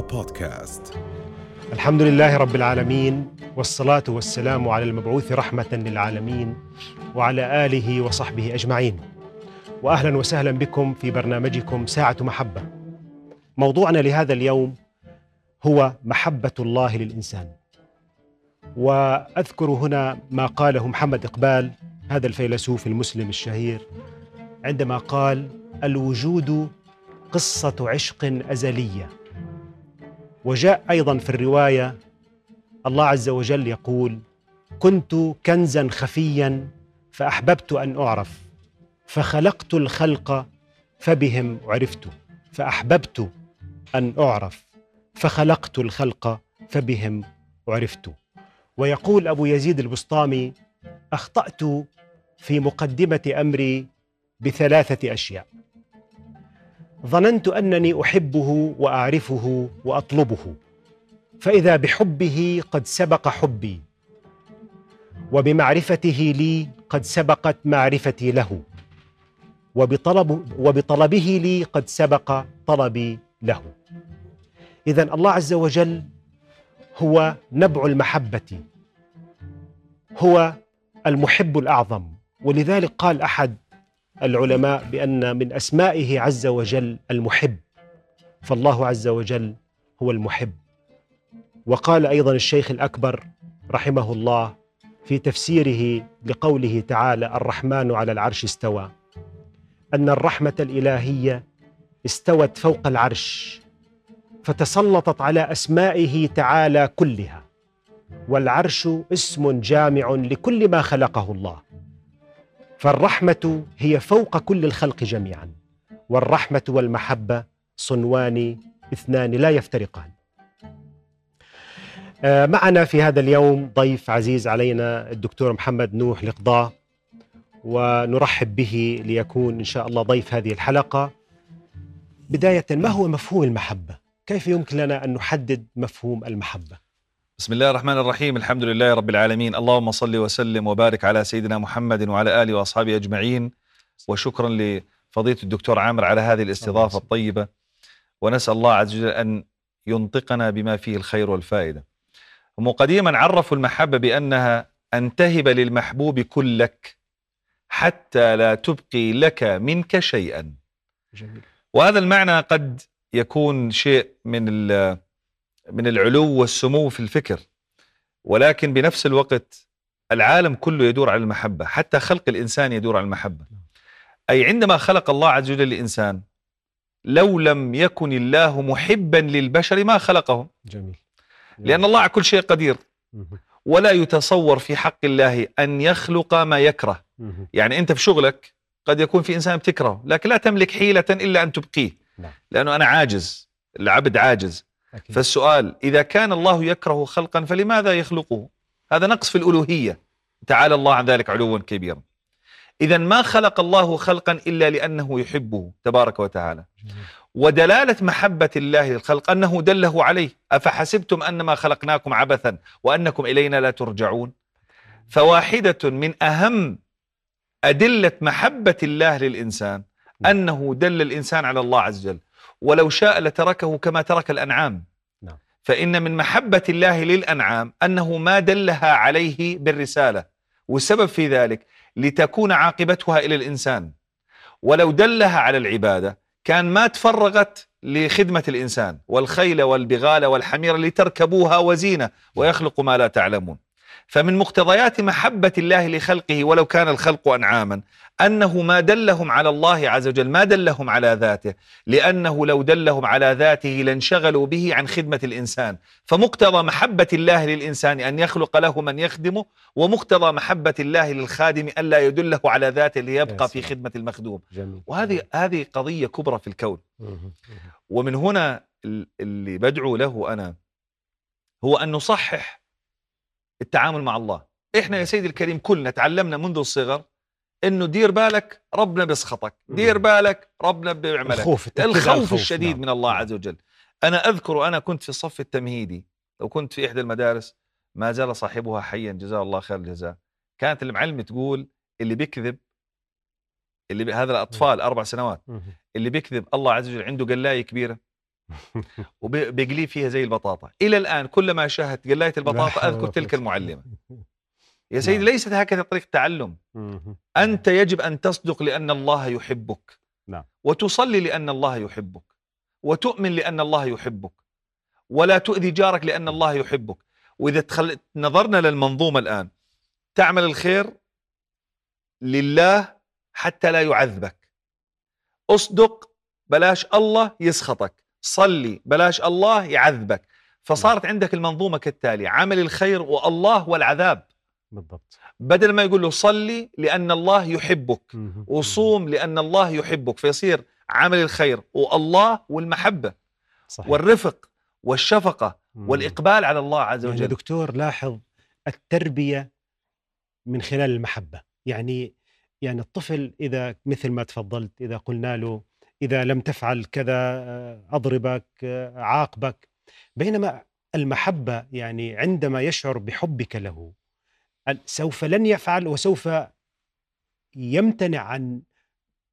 [0.00, 0.94] بودكاست.
[1.72, 6.56] الحمد لله رب العالمين والصلاة والسلام على المبعوث رحمة للعالمين
[7.14, 9.00] وعلى آله وصحبه أجمعين.
[9.82, 12.62] وأهلا وسهلا بكم في برنامجكم ساعة محبة.
[13.56, 14.74] موضوعنا لهذا اليوم
[15.66, 17.48] هو محبة الله للإنسان.
[18.76, 21.70] وأذكر هنا ما قاله محمد إقبال
[22.08, 23.86] هذا الفيلسوف المسلم الشهير
[24.64, 25.48] عندما قال
[25.84, 26.68] الوجود
[27.32, 29.08] قصة عشق أزلية.
[30.46, 31.94] وجاء أيضا في الرواية
[32.86, 34.18] الله عز وجل يقول
[34.78, 35.14] كنت
[35.46, 36.68] كنزا خفيا
[37.12, 38.42] فأحببت أن أعرف
[39.06, 40.46] فخلقت الخلق
[40.98, 42.08] فبهم عرفت
[42.52, 43.30] فأحببت
[43.94, 44.64] أن أعرف
[45.14, 47.22] فخلقت الخلق فبهم
[47.68, 48.10] عرفت.
[48.76, 50.52] ويقول أبو يزيد البسطامي
[51.12, 51.60] أخطأت
[52.38, 53.86] في مقدمة أمري
[54.40, 55.46] بثلاثة أشياء.
[57.06, 60.54] ظننت أنني أحبه وأعرفه وأطلبه
[61.40, 63.80] فإذا بحبه قد سبق حبي
[65.32, 68.62] وبمعرفته لي قد سبقت معرفتي له
[69.74, 73.62] وبطلب وبطلبه لي قد سبق طلبي له.
[74.86, 76.02] اذا الله عز وجل
[76.98, 78.60] هو نبع المحبة
[80.18, 80.52] هو
[81.06, 82.04] المحب الأعظم.
[82.44, 83.56] ولذلك قال أحد
[84.22, 87.56] العلماء بأن من أسمائه عز وجل المحب.
[88.42, 89.54] فالله عز وجل
[90.02, 90.52] هو المحب.
[91.66, 93.26] وقال أيضا الشيخ الأكبر
[93.70, 94.54] رحمه الله
[95.04, 98.90] في تفسيره لقوله تعالى الرحمن على العرش استوى
[99.94, 101.44] أن الرحمة الإلهية
[102.06, 103.60] استوت فوق العرش
[104.44, 107.42] فتسلطت على أسمائه تعالى كلها.
[108.28, 111.62] والعرش اسم جامع لكل ما خلقه الله.
[112.86, 115.50] فالرحمة هي فوق كل الخلق جميعا
[116.08, 117.44] والرحمة والمحبة
[117.76, 118.56] صنوان
[118.92, 120.10] اثنان لا يفترقان.
[122.24, 126.72] آه، معنا في هذا اليوم ضيف عزيز علينا الدكتور محمد نوح لقضاء
[127.64, 131.10] ونرحب به ليكون إن شاء الله ضيف هذه الحلقة.
[132.30, 136.85] بداية ما هو مفهوم المحبة؟ كيف يمكن لنا أن نحدد مفهوم المحبة؟
[137.38, 142.08] بسم الله الرحمن الرحيم الحمد لله رب العالمين اللهم صل وسلم وبارك على سيدنا محمد
[142.08, 143.50] وعلى آله وأصحابه أجمعين
[144.08, 147.48] وشكرا لفضيلة الدكتور عامر على هذه الاستضافة الطيبة
[148.22, 149.44] ونسأل الله عز وجل أن
[149.86, 151.84] ينطقنا بما فيه الخير والفائدة
[152.58, 156.96] هم قديما عرفوا المحبة بأنها أن تهب للمحبوب كلك
[157.68, 160.54] حتى لا تبقي لك منك شيئا
[161.14, 161.40] جميل
[161.74, 162.82] وهذا المعنى قد
[163.12, 164.48] يكون شيء من
[165.72, 167.40] من العلو والسمو في الفكر.
[168.24, 169.66] ولكن بنفس الوقت
[170.12, 173.44] العالم كله يدور على المحبة حتى خلق الإنسان يدور على المحبة.
[174.30, 176.20] أي عندما خلق الله عز وجل الإنسان
[177.04, 180.48] لو لم يكن الله محبا للبشر ما خلقهم.
[180.64, 180.96] جميل.
[181.58, 182.76] لأن الله على كل شيء قدير.
[183.64, 187.04] ولا يتصور في حق الله أن يخلق ما يكره.
[187.52, 188.54] يعني أنت في شغلك
[188.84, 191.90] قد يكون في إنسان بتكره لكن لا تملك حيلة إلا أن تبقيه.
[192.18, 192.32] نعم.
[192.50, 193.48] لأنه أنا عاجز
[193.80, 194.65] العبد عاجز.
[194.96, 195.14] أكيد.
[195.16, 198.48] فالسؤال إذا كان الله يكره خلقا فلماذا يخلقه؟
[198.92, 199.98] هذا نقص في الألوهية.
[200.46, 202.00] تعالى الله عن ذلك علوا كبيرا.
[202.80, 206.64] إذا ما خلق الله خلقا إلا لأنه يحبه تبارك وتعالى.
[207.34, 210.30] ودلالة محبة الله للخلق أنه دله عليه.
[210.52, 214.32] أفحسبتم أنما خلقناكم عبثا وأنكم إلينا لا ترجعون؟
[215.08, 216.78] فواحدة من أهم
[217.64, 219.82] أدلة محبة الله للإنسان
[220.26, 222.18] أنه دل الإنسان على الله عز وجل.
[222.62, 224.84] ولو شاء لتركه كما ترك الأنعام.
[225.22, 225.38] نعم.
[225.62, 230.24] فإن من محبة الله للأنعام أنه ما دلها عليه بالرسالة.
[230.68, 231.66] والسبب في ذلك
[231.96, 233.92] لتكون عاقبتها إلى الإنسان.
[234.62, 238.98] ولو دلها على العبادة كان ما تفرغت لخدمة الإنسان.
[239.08, 243.66] والخيل والبغال والحمير لتركبوها وزينة ويخلق ما لا تعلمون.
[244.08, 247.80] فمن مقتضيات محبة الله لخلقه ولو كان الخلق أنعاما
[248.20, 251.54] أنه ما دلهم على الله عز وجل ما دلهم على ذاته
[251.86, 255.76] لأنه لو دلهم على ذاته لانشغلوا به عن خدمة الإنسان.
[256.04, 259.44] فمقتضى محبة الله للإنسان أن يخلق له من يخدمه
[259.76, 263.62] ومقتضى محبة الله للخادم ألا يدله على ذاته ليبقى في.
[263.62, 264.40] خدمة المخدوم.
[264.52, 264.82] جميل.
[264.86, 266.78] وهذه هذه قضية كبرى في الكون.
[267.88, 270.54] ومن هنا ال- اللي بدعو له أنا
[271.64, 272.60] هو أن نصحح
[273.62, 274.42] التعامل مع الله.
[274.78, 277.02] إحنا يا سيدي الكريم كلنا تعلمنا منذ الصغر
[277.66, 279.98] أنه دير بالك ربنا بيسخطك دير.
[279.98, 282.80] بالك ربنا بيعملك الخوف على الخوف الشديد نعم.
[282.80, 283.56] من الله عز وجل
[284.04, 286.06] أنا أذكر أنا كنت في الصف التمهيدي
[286.40, 287.56] لو كنت في إحدى المدارس
[287.96, 290.16] ما زال صاحبها حيا جزاه الله خير الجزاء
[290.60, 291.68] كانت المعلمة تقول
[292.00, 292.58] اللي بيكذب
[293.90, 294.12] اللي بي...
[294.12, 295.42] هذا الأطفال أربع سنوات.
[295.96, 297.98] اللي بيكذب الله عز وجل عنده قلاية كبيرة
[299.22, 303.34] وبيقليه فيها زي البطاطا إلى الآن كلما شاهدت قلاية لا البطاطا أذكر تلك.
[303.34, 303.82] المعلمة
[304.90, 305.28] يا سيدي نعم.
[305.28, 307.16] ليست هكذا طريقة تعلم مهم.
[307.36, 309.98] أنت يجب أن تصدق لأن الله يحبك.
[310.28, 310.44] نعم.
[310.64, 312.22] وتصلي لأن الله يحبك.
[312.82, 314.32] وتؤمن لأن الله يحبك.
[315.10, 316.96] ولا تؤذي جارك لأن الله يحبك.
[317.38, 317.98] وإذا تخل...
[318.16, 319.48] نظرنا للمنظومة الآن.
[320.14, 320.92] تعمل الخير
[322.22, 322.96] لله
[323.32, 324.48] حتى لا يعذبك.
[325.50, 326.10] أصدق
[326.46, 328.04] بلاش الله يسخطك.
[328.20, 330.28] صلي بلاش الله يعذبك.
[330.62, 332.26] فصارت عندك المنظومة كالتالي.
[332.26, 334.26] عمل الخير والله والعذاب.
[334.72, 335.18] بالضبط.
[335.40, 338.12] بدل ما يقول له صلي لأن الله يحبك.
[338.46, 341.60] وصوم لأن الله يحبك فيصير عمل الخير.
[341.74, 343.12] والله والمحبة
[343.68, 343.90] صحيح.
[343.90, 344.50] والرفق
[344.82, 345.90] والشفقة مم.
[345.90, 347.28] والإقبال على الله عز يعني وجل.
[347.28, 348.18] دكتور لاحظ
[348.68, 349.52] التربية
[350.46, 351.40] من خلال المحبة.
[351.66, 352.14] يعني
[352.62, 355.62] يعني الطفل إذا مثل ما تفضلت إذا قلنا له
[356.02, 359.68] إذا لم تفعل كذا آه، أضربك آه، عاقبك.
[360.16, 360.62] بينما
[360.94, 363.92] المحبة يعني عندما يشعر بحبك له
[364.86, 366.28] سوف لن يفعل وسوف
[367.56, 368.62] يمتنع عن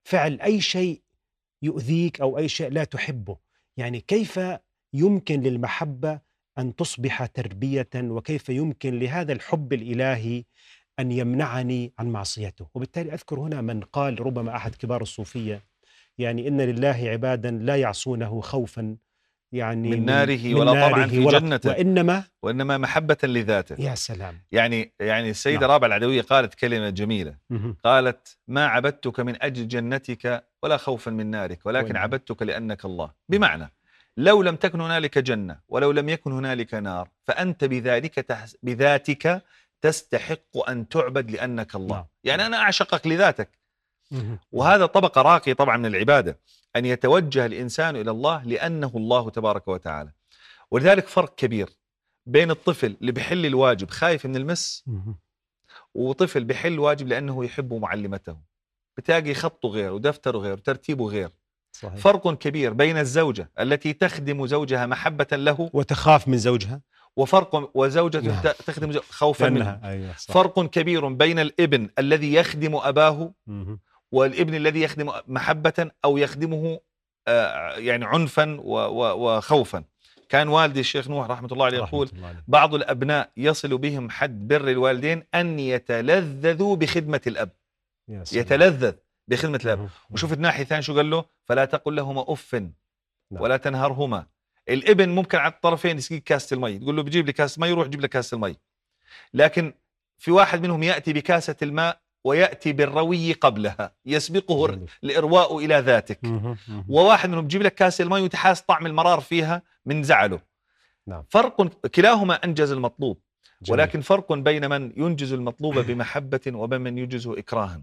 [0.03, 1.03] فعل أي شيء
[1.61, 3.37] يؤذيك أو أي شيء لا تحبه؟
[3.77, 4.39] يعني كيف
[4.93, 6.19] يمكن للمحبة
[6.57, 10.43] أن تصبح تربية وكيف يمكن لهذا الحب الإلهي
[10.99, 15.63] أن يمنعني عن معصيته؟ وبالتالي أذكر هنا من قال ربما أحد كبار الصوفية
[16.17, 18.97] يعني إن لله عبادا لا يعصونه خوفا
[19.53, 21.69] يعني من ناره ولا طمعاً في ولا- جنته.
[21.69, 25.71] وإنما وإنما محبة لذاته يا سلام يعني يعني السيدة نعم.
[25.71, 27.75] رابعه العدوية قالت كلمة جميلة مهم.
[27.83, 31.99] قالت ما عبدتك من أجل جنتك ولا خوفا من نارك ولكن وإنما.
[31.99, 33.71] عبدتك لأنك الله بمعنى
[34.17, 39.41] لو لم تكن هنالك جنة ولو لم يكن هنالك نار فأنت بذلك تحس بذاتك
[39.81, 42.05] تستحق أن تعبد لأنك الله نعم.
[42.23, 43.49] يعني أنا أعشقك لذاتك
[44.11, 44.39] مهم.
[44.51, 46.39] وهذا طبقة راقية طبعا من العبادة
[46.75, 50.11] أن يتوجه الإنسان إلى الله لأنه الله تبارك وتعالى
[50.71, 51.69] ولذلك فرق كبير
[52.25, 54.85] بين الطفل اللي بيحل الواجب خايف من المس.
[55.93, 58.37] وطفل بيحل واجب لأنه يحب معلمته
[58.97, 61.29] بتلاقي خطه غير ودفتره غير وترتيبه غير
[61.71, 61.95] صحيح.
[61.95, 66.81] فرق كبير بين الزوجة التي تخدم زوجها محبة له وتخاف من زوجها
[67.15, 68.41] وفرق وزوجة نعم.
[68.41, 70.33] تخدم خوفا منه لأنها أيوة صح.
[70.33, 73.79] فرق كبير بين الابن الذي يخدم أباه مهم.
[74.13, 76.79] والابن الذي يخدم محبة أو يخدمه
[77.27, 79.83] آه، يعني عنفا وخوفا
[80.29, 82.09] كان والدي الشيخ نوح رحمة الله عليه يقول.
[82.47, 87.49] بعض الأبناء يصل بهم حد بر الوالدين أن يتلذذوا بخدمة الأب.
[88.33, 88.93] يتلذذ
[89.27, 89.89] بخدمة الأب.
[90.09, 92.73] وشوف الناحية الثانية شو قال له فلا تقل لهما أف نعم.
[93.31, 94.25] ولا تنهرهما
[94.69, 98.01] الابن ممكن على الطرفين يسقيك كاسة المي تقول له بجيب لي كاسة مي روح جيب
[98.01, 98.55] لك كاسة المي
[99.33, 99.73] لكن
[100.17, 104.79] في واحد منهم يأتي بكاسة الماء ويأتي بالروي قبلها يسبقه.
[105.03, 106.19] الإرواء إلى ذاتك.
[106.89, 110.39] وواحد منهم بجيب لك كاسة المي وتحس طعم المرار فيها من زعله
[111.07, 111.23] نعم.
[111.29, 113.19] فرق كلاهما أنجز المطلوب
[113.61, 113.79] جميل.
[113.79, 117.81] ولكن فرق بين من ينجز المطلوب بمحبة وبين من ينجزه إكراها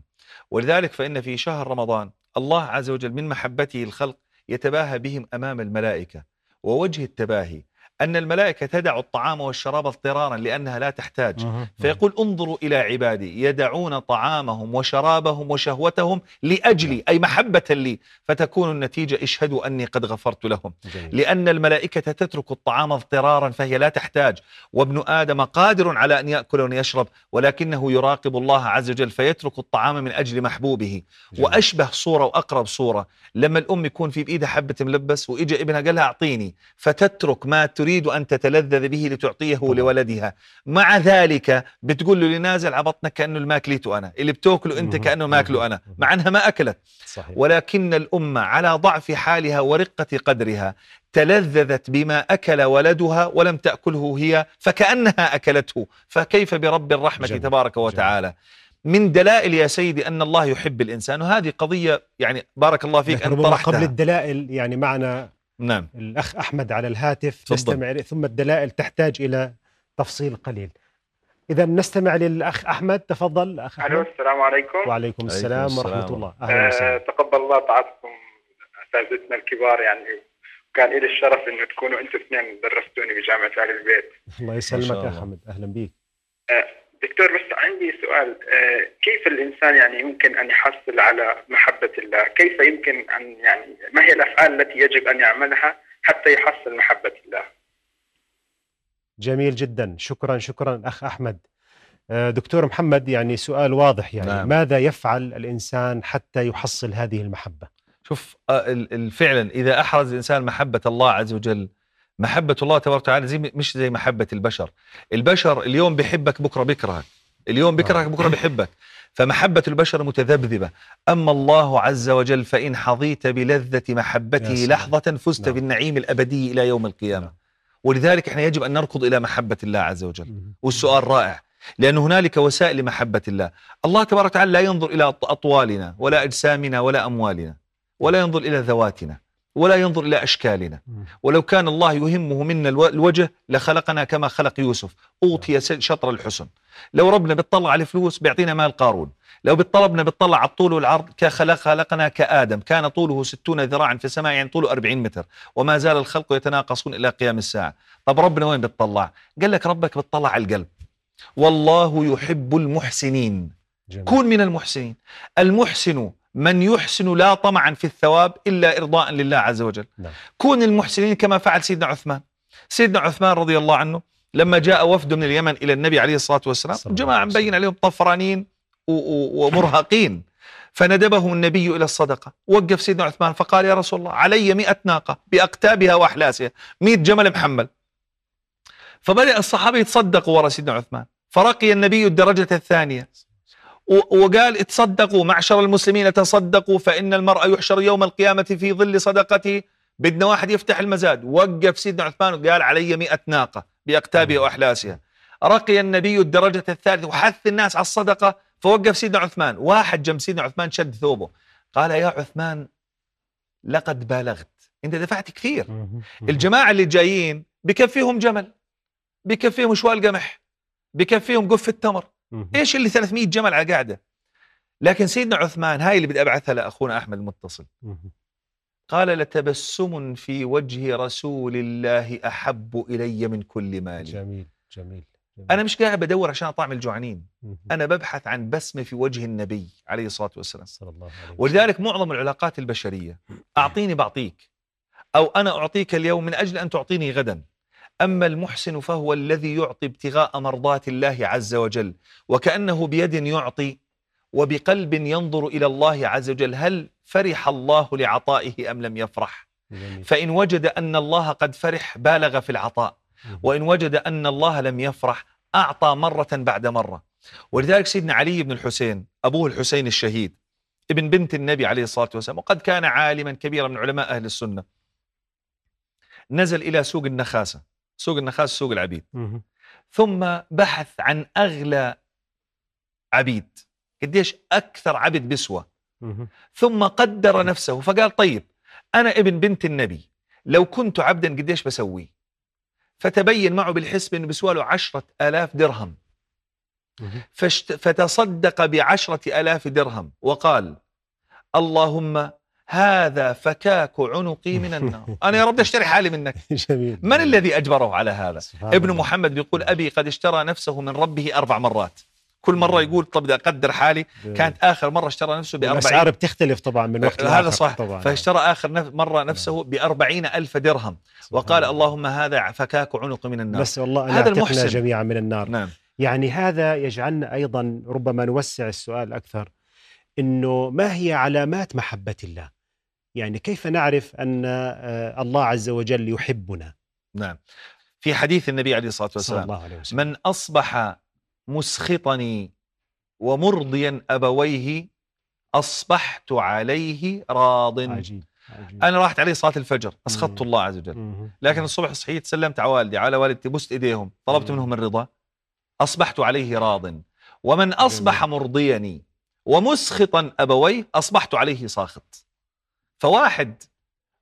[0.51, 4.17] ولذلك فإن في شهر رمضان الله عز وجل من محبته الخلق
[4.49, 6.25] يتباهى بهم أمام الملائكة
[6.63, 7.63] ووجه التباهي
[8.01, 11.69] أن الملائكة تدع الطعام والشراب اضطرارا لأنها لا تحتاج مهم.
[11.79, 17.99] فيقول انظروا إلى عبادي يدعون طعامهم وشرابهم وشهوتهم لأجلي أي محبة لي
[18.29, 20.73] فتكون النتيجة اشهدوا أني قد غفرت لهم.
[21.13, 24.39] لأن الملائكة تترك الطعام اضطرارا فهي لا تحتاج
[24.73, 30.05] وابن آدم قادر على أن يأكل وأن يشرب ولكنه يراقب الله عز وجل فيترك الطعام
[30.05, 31.03] من أجل محبوبه
[31.33, 31.45] جميل.
[31.47, 36.05] وأشبه صورة وأقرب صورة لما الأم يكون في بإيدها حبة ملبس وإجا ابنها قال لها
[36.05, 39.75] أعطيني فتترك ما تريد أن تتلذذ به لتعطيه طبعا.
[39.75, 40.35] لولدها.
[40.67, 44.13] مع ذلك بتقول له اللي نازل على بطنك كأنه الماكليته أنا.
[44.19, 44.97] اللي بتاكله أنت.
[44.97, 45.81] كأنه ماكله أنا.
[45.99, 46.79] مع أنها ما أكلت.
[47.07, 47.37] صحيح.
[47.37, 50.75] ولكن الأمة على ضعف حالها ورقة قدرها
[51.13, 55.87] تلذذت بما أكل ولدها ولم تأكله هي فكأنها أكلته.
[56.09, 57.43] فكيف برب الرحمة جميل.
[57.43, 58.35] تبارك وتعالى؟
[58.85, 61.23] من دلائل يا سيدي أن الله يحب الإنسان.
[61.23, 65.29] وهذه قضية يعني بارك الله فيك أن ربما قبل طرحتها الدلائل يعني معنا
[65.61, 65.89] نعم.
[65.95, 67.55] الأخ أحمد على الهاتف تفضل.
[67.55, 69.53] نستمع ثم الدلائل تحتاج إلى
[69.97, 70.71] تفصيل قليل.
[71.51, 73.61] إذا نستمع للأخ أحمد تفضل.
[73.61, 74.79] أخ ألو أحمد السلام عليكم.
[74.87, 75.99] وعليكم السلام السلام.
[75.99, 76.35] ورحمة الله.
[76.43, 76.99] أهلا آه وسهلا.
[76.99, 78.09] تقبل الله طاعتكم
[78.89, 80.23] أساتذتنا الكبار يعني
[80.75, 84.13] كان لي الشرف إنه تكونوا أنتم اثنين درستوني بجامعة ال البيت.
[84.41, 85.19] الله يسلمك يا الله.
[85.19, 85.39] أحمد.
[85.49, 85.91] أهلا بك
[87.03, 92.61] دكتور بس عندي سؤال آه كيف الإنسان يعني يمكن أن يحصل على محبة الله؟ كيف
[92.61, 97.43] يمكن أن يعني ما هي الأفعال التي يجب أن يعملها حتى يحصل محبة الله؟
[99.19, 101.39] جميل جدا شكرا شكرا أخ أحمد
[102.11, 104.49] آه، دكتور محمد يعني سؤال واضح يعني نعم.
[104.49, 107.69] ماذا يفعل الإنسان حتى يحصل هذه المحبة
[108.09, 111.69] شوف آه، فعلا إذا أحرز الإنسان محبة الله عز وجل
[112.21, 114.71] محبة الله تبارك وتعالى زي مش زي محبة البشر
[115.13, 117.05] البشر اليوم بيحبك بكرة بيكرهك
[117.49, 118.69] اليوم بيكرهك بكرة بيحبك
[119.15, 120.71] فمحبة البشر متذبذبة
[121.09, 124.55] أما الله عز وجل فإن حظيت بلذة محبته.
[124.67, 125.55] لحظة فزت نعم.
[125.55, 127.35] بالنعيم الأبدي إلى يوم القيامة نعم.
[127.85, 130.27] ولذلك إحنا يجب أن نركض إلى محبة الله عز وجل.
[130.63, 131.41] والسؤال رائع
[131.79, 133.51] لأن هنالك وسائل لمحبة الله
[133.85, 137.55] الله تبارك وتعالى لا ينظر إلى أط- أطوالنا ولا أجسامنا ولا أموالنا
[138.01, 139.17] ولا ينظر إلى ذواتنا
[139.55, 140.81] ولا ينظر إلى أشكالنا.
[141.23, 144.95] ولو كان الله يهمه منا الو- الوجه لخلقنا كما خلق يوسف.
[145.23, 146.47] أوتي س- شطر الحسن.
[146.95, 149.11] لو ربنا بيطلع على الفلوس بيعطينا مال قارون.
[149.45, 152.61] لو بيطلبنا بيطلع على الطول والعرض كخلق خلقنا كآدم.
[152.61, 155.27] كان طوله ستون ذراعا في السماء يعني طوله أربعين متر.
[155.57, 157.75] وما زال الخلق يتناقصون إلى قيام الساعة.
[158.05, 160.67] طب ربنا وين بيطلع قال لك ربك بيطلع على القلب.
[161.37, 163.51] والله يحب المحسنين.
[163.91, 164.05] جميل.
[164.05, 164.97] كون من المحسنين.
[165.39, 169.85] المحسن من يحسن لا طمعا في الثواب إلا إرضاء لله عز وجل.
[169.99, 170.13] نعم.
[170.39, 172.21] كون المحسنين كما فعل سيدنا عثمان.
[172.69, 174.03] سيدنا عثمان رضي الله عنه
[174.35, 177.25] لما جاء وفد من اليمن إلى النبي عليه الصلاة والسلام جماعة.
[177.25, 178.47] مبين عليهم طفرانين
[178.87, 180.23] ومرهقين.
[180.73, 182.33] فندبهم النبي إلى الصدقة.
[182.47, 187.69] وقف سيدنا عثمان فقال يا رسول الله علي مئة ناقة بأقتابها وأحلاسها مئة جمل محمل.
[189.03, 191.05] فبدأ الصحابة يتصدقوا وراء سيدنا عثمان.
[191.31, 193.09] فرقي النبي الدرجة الثانية.
[193.91, 199.63] وقال تصدقوا معشر المسلمين تصدقوا فإن المرء يحشر يوم القيامة في ظل صدقته.
[199.99, 201.25] بدنا واحد يفتح المزاد.
[201.25, 205.01] وقف سيدنا عثمان وقال علي مئة ناقة بأقتابها وأحلاسها.
[205.45, 209.57] رقي النبي الدرجة الثالثة وحث الناس على الصدقة فوقف سيدنا عثمان.
[209.57, 211.31] واحد جنب سيدنا عثمان شد ثوبه.
[211.75, 212.69] قال يا عثمان
[213.65, 214.49] لقد بالغت.
[214.85, 215.67] أنت دفعت كثير.
[216.23, 218.53] الجماعة اللي جايين بكفيهم جمل
[219.25, 220.41] بكفيهم شوال قمح
[220.95, 222.20] بكفيهم قفة تمر مهم.
[222.55, 224.01] إيش اللي 300 جمل على قاعدة
[224.81, 227.67] لكن سيدنا عثمان هاي اللي بدي أبعثها لأخونا أحمد المتصل.
[228.89, 235.05] قال لتبسم في وجه رسول الله أحب إلي من كل مالي جميل جميل
[235.37, 235.51] جميل.
[235.51, 237.27] أنا مش قاعد بدور عشان أطعم الجوعانين.
[237.71, 241.35] أنا ببحث عن بسمه في وجه النبي عليه الصلاة والسلام صلى الله عليه.
[241.39, 243.21] ولذلك معظم العلاقات البشرية
[243.59, 244.51] أعطيني بعطيك
[245.17, 247.43] أو أنا أعطيك اليوم من أجل أن تعطيني غدا
[248.01, 251.95] أما المحسن فهو الذي يعطي ابتغاء مرضات الله عز وجل
[252.29, 253.79] وكأنه بيد يعطي
[254.33, 259.49] وبقلب ينظر إلى الله عز وجل هل فرح الله لعطائه أم لم يفرح.
[260.05, 262.97] فإن وجد أن الله قد فرح بالغ في العطاء.
[263.43, 267.03] وإن وجد أن الله لم يفرح أعطى مرة بعد مرة
[267.53, 270.37] ولذلك سيدنا علي بن الحسين أبوه الحسين الشهيد
[270.91, 274.65] ابن بنت النبي عليه الصلاة والسلام وقد كان عالما كبيرا من علماء أهل السنة
[276.31, 277.63] نزل إلى سوق النخاسة
[278.01, 279.05] سوق النخاسة سوق العبيد.
[279.91, 281.97] ثم بحث عن أغلى
[283.13, 283.59] عبيد
[284.03, 285.65] قديش أكثر عبد بسوى.
[286.55, 288.45] ثم قدر نفسه فقال طيب
[288.95, 290.11] أنا ابن بنت النبي
[290.45, 292.13] لو كنت عبدا قديش بسوي
[292.99, 295.95] فتبين معه بالحسب أنه بسواله عشرة آلاف درهم
[297.01, 297.23] مهم.
[297.33, 297.73] فاشت...
[297.73, 300.77] فتصدق بعشرة آلاف درهم وقال
[301.55, 302.31] اللهم
[302.71, 305.17] هذا فكاك عنقي من النار.
[305.23, 306.35] أنا يا رب أشتري حالي منك.
[307.03, 308.91] من الذي أجبره على هذا؟ ابن.
[308.91, 312.01] محمد بيقول أبي قد اشترى نفسه من ربه أربع مرات.
[312.41, 314.07] كل مرة يقول طب بدي أقدر حالي.
[314.37, 315.79] كانت آخر مرة اشترى نفسه بأربعين.
[315.79, 317.75] الاسعار بتختلف طبعا من وقت هذا صح.
[317.75, 318.01] طبعا.
[318.01, 318.95] فاشترى آخر نف...
[318.95, 320.97] مرة نفسه بأربعين ألف درهم.
[321.21, 321.71] سبحان وقال الله.
[321.71, 323.61] اللهم هذا فكاك عنق من النار.
[323.63, 324.67] بس والله أن هذا المحسن.
[324.67, 325.49] جميعا من النار.
[325.49, 325.69] نعم.
[325.99, 329.49] يعني هذا يجعلنا أيضا ربما نوسع السؤال أكثر
[330.19, 332.60] إنه ما هي علامات محبة الله؟
[333.15, 336.75] يعني كيف نعرف أن آه، الله عز وجل يحبنا؟
[337.15, 337.37] نعم.
[338.01, 339.99] في حديث النبي عليه الصلاة صلى والسلام الله عليه وسلم.
[340.07, 340.97] من أصبح
[341.49, 342.51] مسخطني
[343.21, 344.89] ومرضيا أبويه
[345.55, 347.81] أصبحت عليه راض.
[347.81, 348.85] عجيب عجيب.
[348.85, 350.47] أنا راحت علي صلاة الفجر أسخطت مم.
[350.47, 350.95] الله عز وجل.
[350.95, 351.31] مهم.
[351.43, 354.57] لكن الصبح صحيت سلمت على والدي على والدتي بست إيديهم طلبت مم.
[354.57, 355.07] منهم الرضا
[355.81, 357.03] أصبحت عليه راض.
[357.43, 359.05] ومن أصبح مرضيني
[359.47, 362.27] ومسخطا أبويه أصبحت عليه ساخط.
[363.01, 363.63] فواحد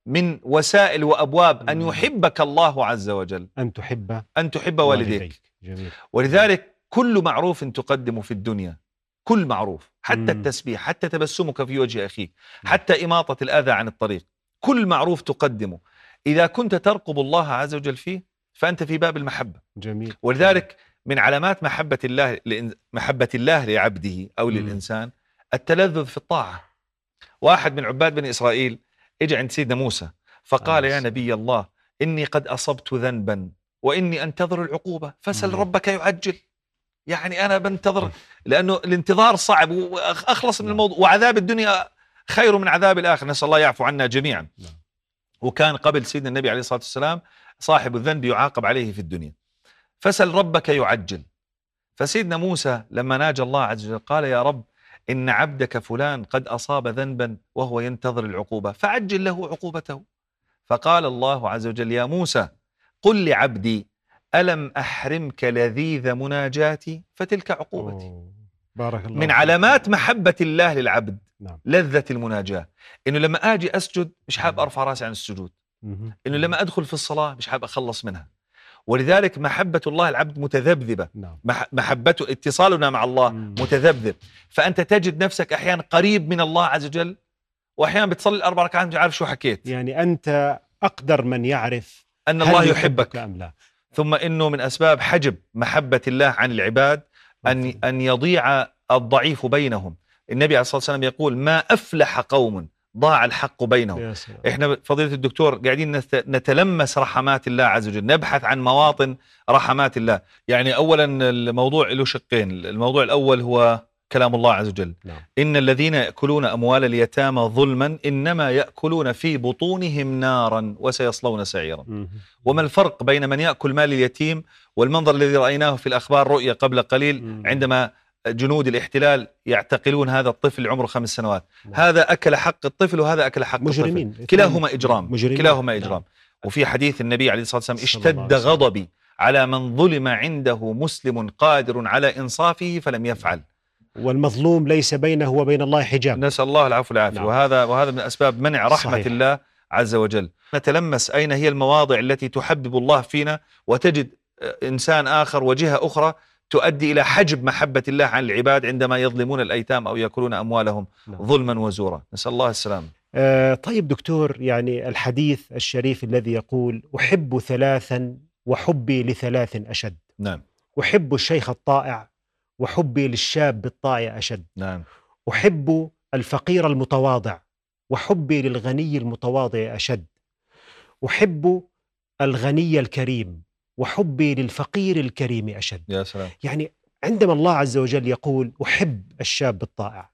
[0.06, 1.88] من وسائل وأبواب أن مم.
[1.88, 3.49] يحبك الله عز وجل.
[3.58, 5.40] أن تحب أن تحب والديك.
[5.62, 5.90] جميل.
[6.12, 8.76] ولذلك كل معروف تقدمه في الدنيا.
[9.25, 9.90] كل معروف.
[10.02, 10.30] حتى مم.
[10.30, 12.32] التسبيح حتى تبسمك في وجه أخيك
[12.64, 12.70] مم.
[12.70, 14.26] حتى إماطة الأذى عن الطريق.
[14.61, 15.78] كل معروف تقدمه.
[16.26, 19.61] إذا كنت ترقب الله عز وجل فيه فأنت في باب المحبة.
[19.76, 20.14] جميل.
[20.23, 22.40] ولذلك من علامات محبة الله
[22.92, 24.52] محبة الله لعبده أو مم.
[24.52, 25.11] للإنسان
[25.54, 26.67] التلذذ في الطاعة.
[27.42, 28.78] واحد من عباد بني إسرائيل
[29.23, 30.09] اجى عند سيدنا موسى
[30.45, 31.00] فقال عليه يا.
[31.00, 31.66] نبي الله
[32.02, 33.50] إني قد أصبت ذنبا
[33.83, 35.57] وإني أنتظر العقوبة فسل مم.
[35.57, 36.35] ربك يعجل
[37.07, 38.11] يعني أنا بنتظر
[38.47, 40.73] لأنه الانتظار صعب وأخلص من نعم.
[40.73, 41.88] الموضوع وعذاب الدنيا
[42.28, 44.73] خير من عذاب الآخر نسأل الله يعفو عنا جميعا نعم.
[45.40, 47.21] وكان قبل سيدنا النبي عليه الصلاة والسلام
[47.59, 49.33] صاحب الذنب يعاقب عليه في الدنيا
[50.00, 51.23] فسل ربك يعجل
[51.97, 54.64] فسيدنا موسى لما ناجى الله عز وجل قال يا رب
[55.10, 60.02] إن عبدك فلان قد أصاب ذنبا وهو ينتظر العقوبة فعجل له عقوبته
[60.66, 62.48] فقال الله عز وجل يا موسى
[63.02, 63.86] قل لعبدي
[64.34, 68.32] ألم أحرمك لذيذ مناجاتي فتلك عقوبتي أوه.
[68.74, 69.30] بارك الله من.
[69.30, 71.58] علامات محبة الله للعبد نعم.
[71.64, 72.68] لذة المناجاة
[73.06, 75.50] إنه لما أجي أسجد مش حاب أرفع رأسي عن السجود.
[76.26, 78.28] إنه لما أدخل في الصلاة مش حاب أخلص منها
[78.88, 81.09] ولذلك محبة الله العبد متذبذبة.
[81.14, 81.38] نعم.
[81.45, 83.30] مح- محبته اتصالنا مع الله.
[83.30, 84.14] متذبذب.
[84.49, 87.16] فأنت تجد نفسك أحيانا قريب من الله عز وجل
[87.76, 89.66] وأحيانا بتصلي الأربع ركعات مش عارف شو حكيت.
[89.66, 93.52] يعني أنت أقدر من يعرف أن الله يحبك أم لا.
[93.92, 97.02] ثم إنه من أسباب حجب محبة الله عن العباد
[97.47, 99.97] أن أن يضيع الضعيف بينهم.
[100.33, 102.68] النبي عليه الصلاة والسلام يقول ما أفلح قوم
[102.99, 104.14] ضاع الحق بينهم
[104.49, 109.17] إحنا فضيلة الدكتور قاعدين نت- نتلمس رحمات الله عز وجل نبحث عن مواطن
[109.50, 115.17] رحمات الله يعني اولا الموضوع له شقين الموضوع الأول هو كلام الله عز وجل نعم.
[115.38, 121.85] إن الذين يأكلون أموال اليتامى ظلما إنما يأكلون في بطونهم نارا وسيصلون سعيرا.
[122.45, 124.43] وما الفرق بين من يأكل مال اليتيم
[124.76, 127.43] والمنظر الذي رأيناه في الأخبار رؤية قبل قليل مم.
[127.47, 127.90] عندما
[128.26, 131.75] جنود الاحتلال يعتقلون هذا الطفل عمره خمس سنوات نعم.
[131.75, 135.82] هذا أكل حق الطفل وهذا أكل حق مجرمين الطفل كلاهما إجرام مجرمين كلاهما نعم.
[135.82, 136.02] إجرام
[136.44, 138.32] وفي حديث النبي عليه الصلاة والسلام اشتد.
[138.32, 143.40] غضبي على من ظلم عنده مسلم قادر على إنصافه فلم يفعل
[143.96, 147.26] والمظلوم ليس بينه وبين الله حجاب نسأل الله العفو والعافية نعم.
[147.26, 149.06] وهذا وهذا من أسباب منع رحمة صحيح.
[149.06, 149.38] الله
[149.72, 154.10] عز وجل نتلمس أين هي المواضع التي تحبب الله فينا وتجد
[154.42, 156.14] آه، إنسان آخر وجهة أخرى
[156.50, 161.23] تؤدي إلى حجب محبة الله عن العباد عندما يظلمون الأيتام أو يأكلون أموالهم نعم.
[161.23, 162.02] ظلما وزورا.
[162.12, 162.88] نسأل الله السلامة.
[163.14, 169.97] آه طيب دكتور يعني الحديث الشريف الذي يقول أحب ثلاثا وحبي لثلاث أشد.
[170.19, 170.43] نعم.
[170.80, 172.11] أحب الشيخ الطائع
[172.58, 174.45] وحبي للشاب الطائع أشد.
[174.56, 174.82] نعم.
[175.28, 177.39] أحب الفقير المتواضع
[177.91, 180.04] وحبي للغني المتواضع أشد.
[181.06, 181.63] أحب
[182.21, 183.43] الغني الكريم
[183.78, 185.82] وحبي للفقير الكريم أشد.
[185.88, 186.30] يا سلام.
[186.43, 186.73] يعني
[187.04, 190.10] عندما الله عز وجل يقول أحب الشاب الطائع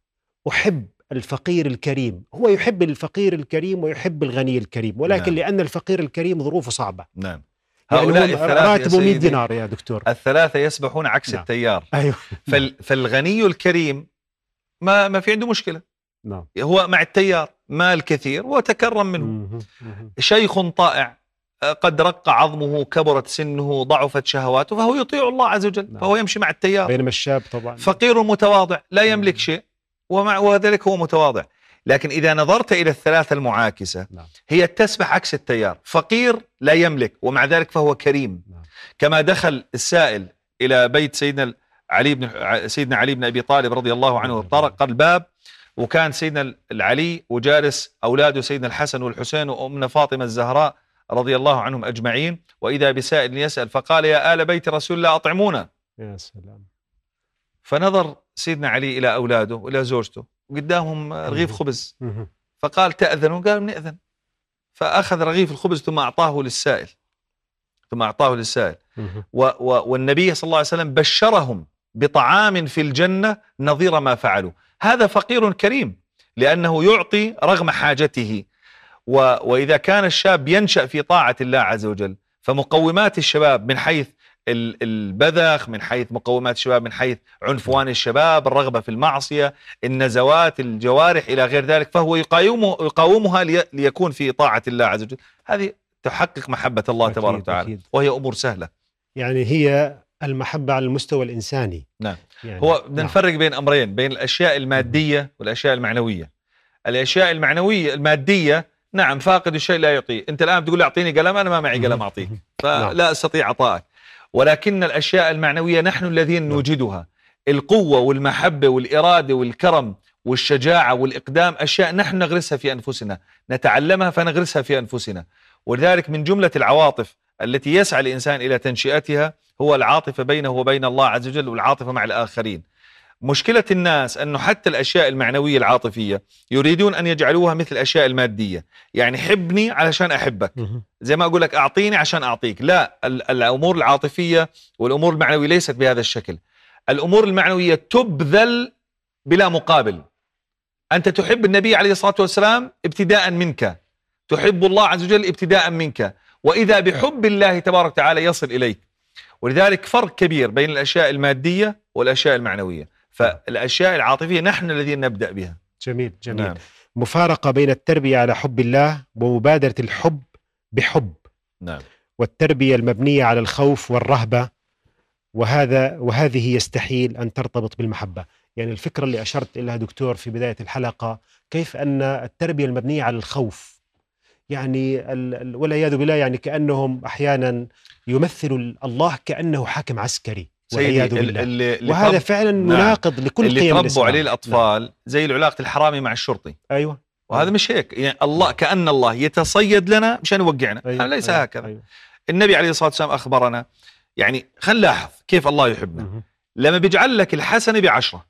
[0.48, 5.34] أحب الفقير الكريم هو يحب الفقير الكريم ويحب الغني الكريم ولكن نعم.
[5.34, 7.04] لأن الفقير الكريم ظروفه صعبة.
[7.16, 7.42] نعم.
[7.90, 9.18] يعني هؤلاء الثلاثة يا راتبه 100 سيدي.
[9.18, 10.02] دينار يا دكتور.
[10.08, 11.40] الثلاثة يسبحون عكس نعم.
[11.40, 11.84] التيار.
[11.94, 12.14] أيوه.
[12.46, 14.06] فال فالغني الكريم
[14.80, 15.82] ما ما في عنده مشكلة.
[16.24, 16.46] نعم.
[16.58, 19.24] هو مع التيار مال كثير وتكرم منه.
[19.24, 19.58] مهم.
[19.80, 20.12] مهم.
[20.18, 21.23] شيخ طائع.
[21.72, 26.00] قد رق عظمه كبرت سنه ضعفت شهواته فهو يطيع الله عز وجل نعم.
[26.00, 29.38] فهو يمشي مع التيار بينما الشاب طبعا فقير متواضع لا يملك.
[29.38, 29.62] شيء
[30.10, 31.42] ومع وذلك هو متواضع
[31.86, 34.26] لكن إذا نظرت إلى الثلاثة المعاكسة نعم.
[34.48, 38.62] هي تسبح عكس التيار فقير لا يملك ومع ذلك فهو كريم نعم.
[38.98, 40.28] كما دخل السائل
[40.60, 41.54] إلى بيت سيدنا
[41.90, 42.28] علي بن
[42.68, 45.26] سيدنا علي بن أبي طالب رضي الله عنه الله طرق الباب
[45.76, 50.76] وكان سيدنا العلي وجالس أولاده سيدنا الحسن والحسين وأمنا فاطمة الزهراء
[51.10, 55.68] رضي الله عنهم أجمعين وإذا بسائل يسأل فقال يا آل بيت رسول الله أطعمونا.
[55.98, 56.64] يا سلام.
[57.62, 61.52] فنظر سيدنا علي إلى أولاده وإلى زوجته قدامهم رغيف.
[61.52, 61.96] خبز.
[62.58, 63.96] فقال تأذنوا؟ قال نأذن.
[64.72, 66.88] فأخذ رغيف الخبز ثم أعطاه للسائل.
[67.90, 68.76] ثم أعطاه للسائل.
[69.32, 74.52] و و والنبي صلى الله عليه وسلم بشرهم بطعام في الجنة نظير ما فعلوا.
[74.82, 76.00] هذا فقير كريم
[76.36, 78.44] لأنه يعطي رغم حاجته.
[79.06, 84.08] و وإذا كان الشاب ينشأ في طاعة الله عز وجل فمقومات الشباب من حيث
[84.48, 91.28] ال- البذخ من حيث مقومات الشباب من حيث عنفوان الشباب الرغبة في المعصية النزوات الجوارح
[91.28, 96.48] إلى غير ذلك فهو يقاومه يقاومها لي ليكون في طاعة الله عز وجل هذه تحقق
[96.48, 97.78] محبة الله أكيد، تبارك وتعالى.
[97.92, 98.68] وهي أمور سهلة
[99.16, 102.16] يعني هي المحبة على المستوى الإنساني نعم.
[102.44, 103.04] يعني هو بدنا نعم.
[103.06, 106.30] نفرق بين أمرين بين الأشياء المادية والأشياء المعنوية
[106.86, 110.24] الأشياء المعنويه المادية نعم فاقد الشيء لا يعطيه.
[110.28, 112.28] أنت الآن بتقول أعطيني قلم أنا ما معي قلم أعطيك.
[112.62, 113.84] فلا أستطيع إعطائك.
[114.32, 116.52] ولكن الأشياء المعنوية نحن الذين نعم.
[116.52, 117.06] نوجدها.
[117.48, 123.18] القوة والمحبة والإرادة والكرم والشجاعة والإقدام أشياء نحن نغرسها في أنفسنا
[123.50, 125.24] نتعلمها فنغرسها في أنفسنا.
[125.66, 131.28] ولذلك من جملة العواطف التي يسعى الإنسان إلى تنشئتها هو العاطفه بينه وبين الله عز
[131.28, 132.62] وجل والعاطفه مع الآخرين.
[133.22, 138.64] مشكلة الناس أنه حتى الأشياء المعنوية العاطفية يريدون أن يجعلوها مثل الأشياء المادية.
[138.94, 140.52] يعني حبني علشان أحبك.
[141.00, 142.62] زي ما أقول لك أعطيني عشان أعطيك.
[142.62, 144.48] لا ال- الأمور العاطفية
[144.78, 146.38] والأمور المعنوية ليست بهذا الشكل.
[146.88, 148.72] الأمور المعنوية تبذل
[149.26, 150.02] بلا مقابل.
[150.92, 153.80] أنت تحب النبي عليه الصلاة والسلام ابتداء منك.
[154.28, 156.16] تحب الله عز وجل ابتداء منك.
[156.44, 158.80] وإذا بحب الله تبارك وتعالى يصل إليك.
[159.42, 162.93] ولذلك فرق كبير بين الأشياء المادية والأشياء المعنوية.
[163.14, 165.56] فالأشياء العاطفية نحن الذين نبدأ بها.
[165.82, 166.44] جميل جميل.
[166.44, 166.54] نعم.
[166.96, 170.22] مفارقة بين التربية على حب الله ومبادرة الحب
[170.72, 171.14] بحب.
[171.62, 171.80] نعم.
[172.18, 174.48] والتربية المبنية على الخوف والرهبة
[175.34, 178.24] وهذا وهذه يستحيل أن ترتبط بالمحبة.
[178.56, 183.80] يعني الفكرة اللي أشرت إليها دكتور في بداية الحلقة كيف أن التربية المبنية على الخوف؟
[184.48, 187.66] يعني ال- ال- والعياذ بالله يعني كأنهم أحيانا
[188.06, 190.53] يمثلوا الله كأنه حاكم عسكري.
[190.68, 192.66] سيدي اللي اللي وهذا فعلا نعم.
[192.66, 194.06] مناقض لكل اللي قيم تربوا الإسلام.
[194.06, 199.14] عليه الأطفال زي العلاقة الحرامي مع الشرطي أيوة وهذا مش هيك يعني الله كأن الله
[199.14, 201.06] يتصيد لنا مشان يوقعنا أيوة.
[201.06, 201.42] ليس أيوة.
[201.42, 201.82] هكذا أيوة.
[202.30, 203.64] النبي عليه الصلاة والسلام أخبرنا
[204.16, 206.22] يعني خلينا نلاحظ كيف الله يحبنا مهم.
[206.56, 208.24] لما بيجعل لك الحسنة بعشرة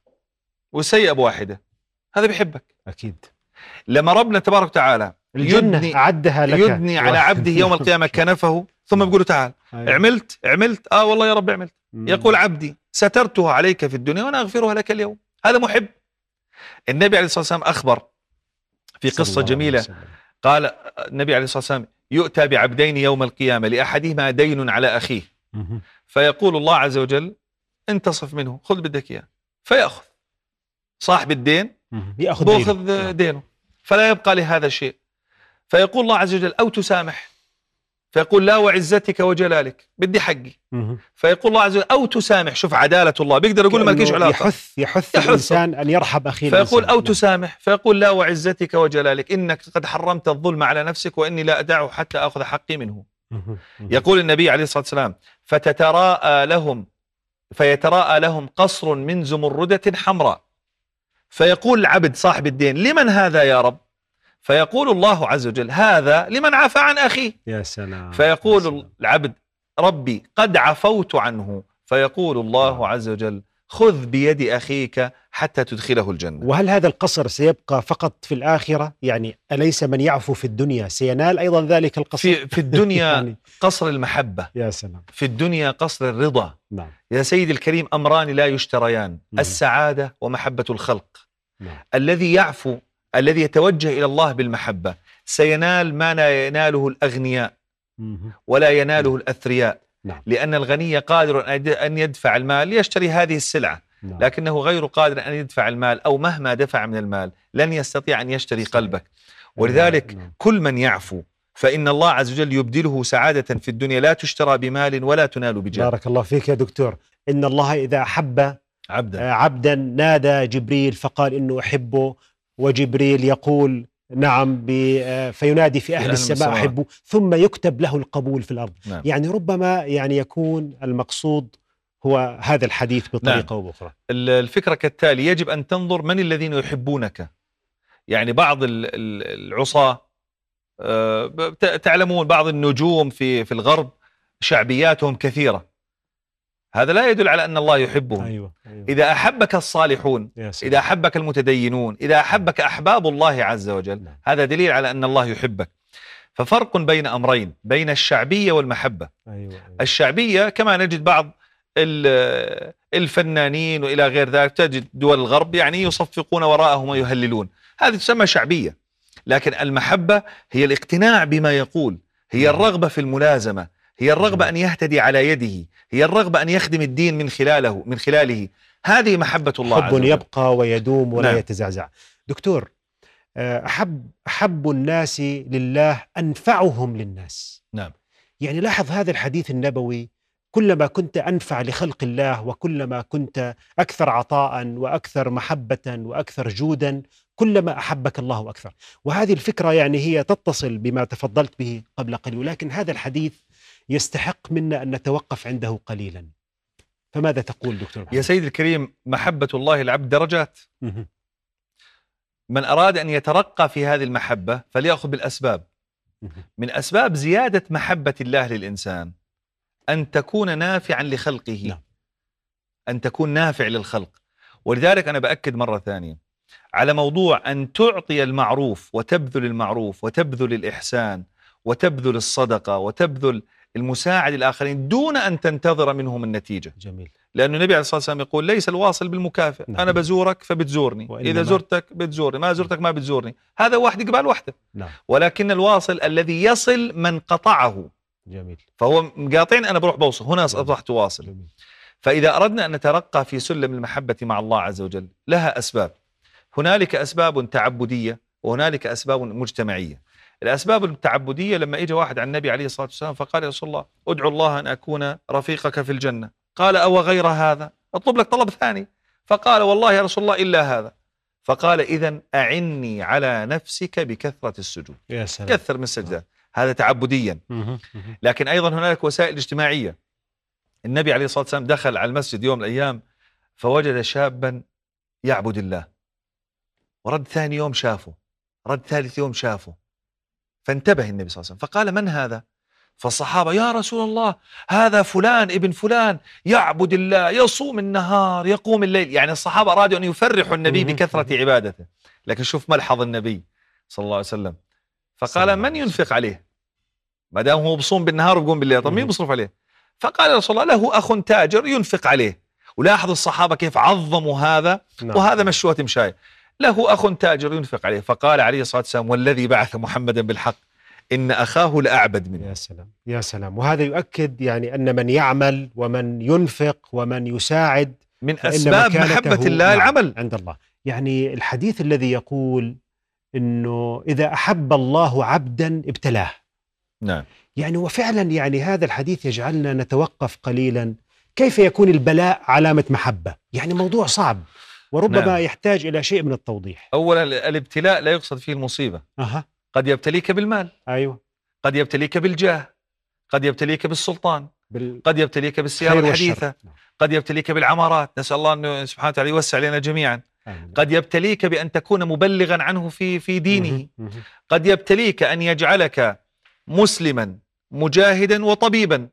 [0.73, 1.61] والسيئة بواحدة
[2.16, 3.25] هذا بيحبك أكيد
[3.88, 9.05] لما ربنا تبارك وتعالى الجنة يدني- أعدها لك يدني على عبده يوم القيامة كنفه ثم
[9.05, 9.94] بيقول له تعال أيوة.
[9.94, 12.09] عملت عملت آه والله يا رب عملت مم.
[12.09, 15.87] يقول عبدي سترتها عليك في الدنيا وأنا أغفرها لك اليوم هذا محب
[16.88, 18.03] النبي عليه الصلاة والسلام أخبر
[19.01, 19.87] في قصة جميلة.
[20.42, 20.66] قال
[20.99, 25.23] النبي عليه الصلاة والسلام يؤتى بعبدين يوم القيامة لأحدهما دين على أخيه.
[26.07, 27.35] فيقول الله عز وجل
[27.88, 29.29] انتصف منه خذ بدك إياه
[29.64, 30.03] فيأخذ
[30.99, 31.75] صاحب الدين.
[32.18, 33.11] يأخذ دينه.
[33.11, 33.42] دينه
[33.83, 34.97] فلا يبقى لهذا شيء
[35.68, 37.29] فيقول الله عز وجل أو تسامح
[38.14, 40.50] فيقول لا وعزتك وجلالك بدي حقي.
[41.14, 44.79] فيقول الله عز وجل أو تسامح شوف عدالة الله بيقدر يقول ما لكيش علاقة يحث
[44.79, 45.16] يحث.
[45.16, 46.85] الإنسان أن يرحب أخيه فيقول.
[46.85, 47.05] أو نعم.
[47.05, 52.18] تسامح فيقول لا وعزتك وجلالك إنك قد حرمت الظلم على نفسك وإني لا أدعه حتى
[52.18, 53.05] أخذ حقي منه.
[53.81, 56.87] يقول النبي عليه الصلاة والسلام فتتراءى لهم
[57.53, 60.40] فيتراءى لهم قصر من زمردة حمراء
[61.29, 63.79] فيقول العبد صاحب الدين لمن هذا يا رب
[64.44, 67.33] فيقول الله عز وجل هذا لمن عفى عن أخيه.
[67.46, 68.90] يا سلام يا فيقول سلام.
[69.00, 69.33] العبد
[69.80, 71.62] ربي قد عفوت عنه.
[71.87, 76.46] فيقول الله عز وجل خذ بيد أخيك حتى تدخله الجنة.
[76.46, 81.62] وهل هذا القصر سيبقى فقط في الآخرة؟ يعني أليس من يعفو في الدنيا؟ سينال أيضا
[81.62, 84.48] ذلك القصر؟ في, في الدنيا يعني قصر المحبة.
[84.54, 85.02] يا سلام.
[85.12, 86.54] في الدنيا قصر الرضا.
[86.70, 86.90] نعم.
[87.11, 89.40] يا سيدي الكريم أمران لا يشتريان مم.
[89.40, 91.07] السعادة ومحبة الخلق.
[91.61, 91.76] نعم.
[91.94, 92.78] الذي يعفو
[93.16, 94.94] الذي يتوجه إلى الله بالمحبة.
[95.24, 97.53] سينال ما لا يناله الأغنياء.
[98.46, 99.81] ولا يناله الأثرياء.
[100.05, 100.22] نعم.
[100.27, 101.44] لأن الغني قادر
[101.87, 103.83] أن يدفع المال ليشتري هذه السلعة.
[104.03, 104.18] نعم.
[104.20, 108.64] لكنه غير قادر أن يدفع المال أو مهما دفع من المال لن يستطيع أن يشتري
[108.64, 109.05] قلبك.
[109.57, 110.33] ولذلك نعم.
[110.38, 111.22] كل من يعفو.
[111.55, 114.00] فإن الله عز وجل يبدله سعادة في الدنيا.
[114.00, 115.85] لا تشترى بمال ولا تنال بجاه.
[115.85, 116.96] بارك الله فيك يا دكتور.
[117.29, 118.57] إن الله إذا أحب
[118.90, 119.22] عبدا.
[119.22, 122.16] آه، عبدا نادى جبريل فقال إنه أحبه.
[122.59, 126.53] وجبريل يقول نعم آه، فينادي في أهل السماء.
[126.53, 128.73] أحبه ثم يكتب له القبول في الأرض.
[128.87, 129.03] نعم.
[129.05, 131.57] يعني ربما يعني يكون المقصود
[132.07, 133.93] هو هذا الحديث بطريقة بأخرى.
[134.11, 137.31] ال- الفكرة كالتالي يجب أن تنظر من الذين يحبونك؟
[138.09, 140.05] يعني بعض ال- ال- العصاة
[140.81, 141.27] آه،
[141.83, 143.90] تعلمون بعض النجوم في في الغرب
[144.40, 145.67] شعبياتهم كثيرة.
[146.75, 148.85] هذا لا يدل على أن الله يحبهم أيوة, أيوة.
[148.89, 150.31] إذا أحبك الصالحون.
[150.63, 154.15] إذا أحبك المتدينون إذا أحبك أحباب الله عز وجل نعم.
[154.25, 155.71] هذا دليل على أن الله يحبك
[156.35, 159.39] ففرق بين أمرين بين الشعبية والمحبة أيوة.
[159.53, 159.61] أيوة.
[159.81, 161.31] الشعبية كما نجد بعض
[161.79, 168.77] ال- الفنانين وإلى غير ذلك تجد دول الغرب يعني يصفقون وراءهم ويهللون هذه تسمى شعبية
[169.27, 171.99] لكن المحبة هي الاقتناع بما يقول
[172.31, 172.55] هي نعم.
[172.55, 174.48] الرغبة في الملازمة هي الرغبة.
[174.48, 178.48] أن يهتدي على يده هي الرغبة أن يخدم الدين من خلاله من خلاله
[178.87, 181.38] هذه محبة الله عز حب وجل يبقى ويدوم ولا نعم.
[181.38, 181.88] يتزعزع
[182.28, 182.70] دكتور
[183.37, 187.92] آه، أحب أحب الناس لله أنفعهم للناس نعم.
[188.40, 190.09] يعني لاحظ هذا الحديث النبوي
[190.50, 197.02] كلما كنت أنفع لخلق الله وكلما كنت أكثر عطاء وأكثر محبة وأكثر جودا
[197.35, 202.70] كلما أحبك الله أكثر وهذه الفكرة يعني هي تتصل بما تفضلت به قبل قليل ولكن
[202.70, 203.33] هذا الحديث
[203.88, 206.29] يستحق منا أن نتوقف عنده قليلا
[207.12, 210.59] فماذا تقول دكتور يا محمد؟ سيد الكريم محبة الله العبد درجات.
[212.49, 215.66] من أراد أن يترقى في هذه المحبة فليأخذ بالأسباب.
[216.59, 219.12] من أسباب زيادة محبة الله للإنسان
[219.88, 221.81] أن تكون نافعا لخلقه نعم.
[222.88, 224.11] أن تكون نافع للخلق
[224.64, 226.18] ولذلك أنا بأكد مرة ثانية
[226.75, 231.25] على موضوع أن تعطي المعروف وتبذل المعروف وتبذل الإحسان
[231.64, 233.42] وتبذل الصدقة وتبذل
[233.77, 236.75] المساعد الآخرين دون أن تنتظر منهم النتيجة.
[236.81, 237.09] جميل.
[237.35, 239.81] لأن النبي عليه الصلاة والسلام يقول ليس الواصل بالمكافئ نعم.
[239.81, 241.09] أنا بزورك فبتزورني.
[241.21, 243.37] إذا زرتك بتزورني ما زرتك ما بتزورني.
[243.59, 244.55] هذا واحد قبال وحده.
[244.75, 244.89] نعم.
[245.09, 247.89] ولكن الواصل الذي يصل من قطعه.
[248.27, 248.57] جميل.
[248.77, 250.25] فهو مقاطعني أنا بروح بوصل.
[250.25, 251.25] هنا أصبحت واصل.
[251.25, 251.47] جميل.
[252.01, 255.91] فإذا أردنا أن نترقى في سلم المحبة مع الله عز وجل لها أسباب.
[256.59, 260.04] هنالك أسباب تعبدية وهنالك أسباب مجتمعية.
[260.44, 264.28] الأسباب التعبدية لما إجى واحد عن النبي عليه الصلاة والسلام فقال يا رسول الله ادعو
[264.28, 266.30] الله أن أكون رفيقك في الجنة.
[266.57, 268.88] قال أو غير هذا؟ أطلب لك طلب ثاني.
[269.26, 270.94] فقال والله يا رسول الله إلا هذا.
[271.42, 274.96] فقال إذا أعني على نفسك بكثرة السجود.
[275.11, 275.48] يا سلام.
[275.48, 277.38] كثر من السجدات هذا تعبديا.
[278.22, 279.96] لكن أيضا هنالك وسائل اجتماعية.
[280.85, 283.02] النبي عليه الصلاة والسلام دخل على المسجد يوم من الأيام
[283.57, 284.62] فوجد شابا
[285.24, 285.85] يعبد الله.
[287.04, 288.14] ورد ثاني يوم شافه.
[288.66, 289.84] رد ثالث يوم شافه.
[290.64, 291.68] فانتبه النبي صلى الله عليه وسلم.
[291.68, 292.42] فقال من هذا؟
[292.96, 294.35] فالصحابة يا رسول الله
[294.68, 299.12] هذا فلان ابن فلان يعبد الله يصوم النهار يقوم الليل.
[299.12, 300.94] يعني الصحابة أرادوا أن يفرحوا النبي مهم.
[300.94, 301.85] بكثرة عبادته.
[302.27, 303.44] لكن شوف ملحظ النبي
[303.88, 304.55] صلى الله عليه وسلم.
[305.16, 306.44] فقال من ينفق عليه؟
[307.33, 309.07] ما دام هو بصوم بالنهار وبقوم بالليل طب مين.
[309.07, 309.53] بيصرف عليه؟
[310.00, 312.44] فقال رسول الله له أخ تاجر ينفق عليه.
[312.77, 315.16] ولاحظ الصحابة كيف عظموا هذا نعم.
[315.16, 316.14] وهذا مشوه تمشاي
[316.61, 318.01] له أخ تاجر ينفق عليه.
[318.01, 320.57] فقال عليه الصلاة والسلام والذي بعث محمدا بالحق
[321.12, 322.47] إن أخاه لأعبد منه.
[322.47, 323.59] يا سلام يا سلام.
[323.59, 329.64] وهذا يؤكد يعني أن من يعمل ومن ينفق ومن يساعد من أسباب مكانته- محبة الله
[329.69, 330.14] نعم، العمل.
[330.17, 330.57] عند الله.
[330.85, 332.77] يعني الحديث الذي يقول
[333.35, 336.31] إنه إذا أحب الله عبدا ابتلاه.
[337.03, 337.25] نعم.
[337.57, 340.95] يعني وفعلا يعني هذا الحديث يجعلنا نتوقف قليلا.
[341.37, 344.40] كيف يكون البلاء علامة محبة؟ يعني موضوع صعب.
[344.94, 345.42] وربما نعم.
[345.42, 350.68] يحتاج إلى شيء من التوضيح اولا الابتلاء لا يقصد فيه المصيبة أها قد يبتليك بالمال
[350.88, 351.20] أيوه
[351.64, 352.74] قد يبتليك بالجاه
[353.30, 355.00] قد يبتليك بالسلطان بال...
[355.04, 355.98] قد يبتليك والشر.
[355.98, 356.74] الحديثة نعم.
[356.98, 360.20] قد يبتليك بالعمارات نسأل الله انه سبحانه وتعالى يوسع علينا جميعا.
[360.74, 363.88] قد يبتليك بأن تكون مبلغا عنه في في دينه مهم.
[363.98, 364.22] مهم.
[364.48, 366.24] قد يبتليك أن يجعلك
[366.68, 367.38] مسلما
[367.70, 369.09] مجاهدا وطبيبا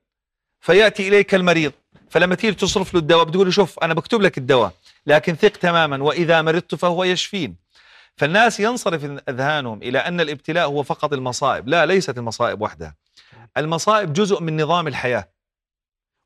[0.60, 1.72] فيأتي إليك المريض
[2.12, 4.74] فلما تيجي تصرف له الدواء بتقول له شوف أنا بكتب لك الدواء
[5.08, 7.56] لكن ثق تماما وإذا مرضت فهو يشفين.
[8.18, 11.68] فالناس ينصرف أذهانهم إلى أن الابتلاء هو فقط المصائب.
[11.68, 12.96] لا ليست المصائب وحدها.
[13.58, 15.28] المصائب جزء من نظام الحياة.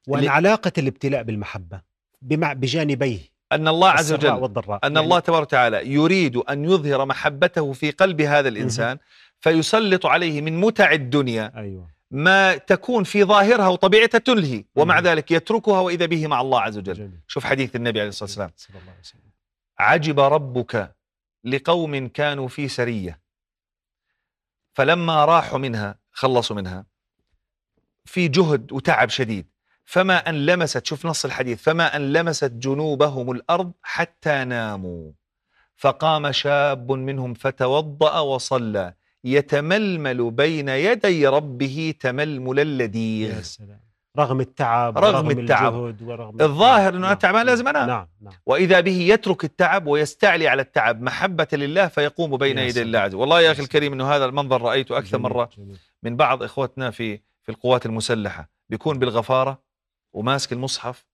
[0.08, 1.82] وان اللي- علاقة الابتلاء بالمحبة
[2.21, 3.19] بمع بجانبيه.
[3.52, 4.80] أن الله عز وجل والضراء.
[4.84, 8.98] أن يعني الله تبارك وتعالى يريد أن يظهر محبته في قلب هذا الإنسان
[9.39, 11.94] فيسلط عليه من متع الدنيا أيوه.
[12.15, 14.99] ما تكون في ظاهرها وطبيعتها تلهي ومع.
[14.99, 17.12] ذلك يتركها وإذا به مع الله عز وجل.
[17.28, 18.51] شوف حديث النبي عليه الصلاة والسلام.
[19.80, 20.95] عجب ربك
[21.43, 23.19] لقوم كانوا في سرية
[24.73, 26.86] فلما راحوا منها خلصوا منها
[28.06, 29.47] في جهد وتعب شديد.
[29.86, 35.12] فما أن لمست شوف نص الحديث فما أن لمست جنوبهم الأرض حتى ناموا.
[35.75, 38.93] فقام شاب منهم فتوضأ وصلى.
[39.25, 43.79] يتململ بين يدي ربه تململ يا اللذيذ سلام
[44.17, 45.73] رغم التعب رغم ورغم التعب.
[45.73, 47.13] الجهد ورغم الظاهر أنا نعم.
[47.13, 47.88] تعبان لازم أنام.
[47.88, 52.81] نعم نعم وإذا به يترك التعب ويستعلي على التعب محبة لله فيقوم بين يا يدي.
[52.81, 53.65] الله عز وجل والله يا يا سلام.
[53.65, 55.21] الكريم أنه هذا المنظر رأيته أكثر جميل.
[55.21, 55.77] مرة جميل.
[56.03, 59.61] من بعض إخوتنا في في القوات المسلحة بيكون بالغفارة
[60.13, 61.05] وماسك المصحف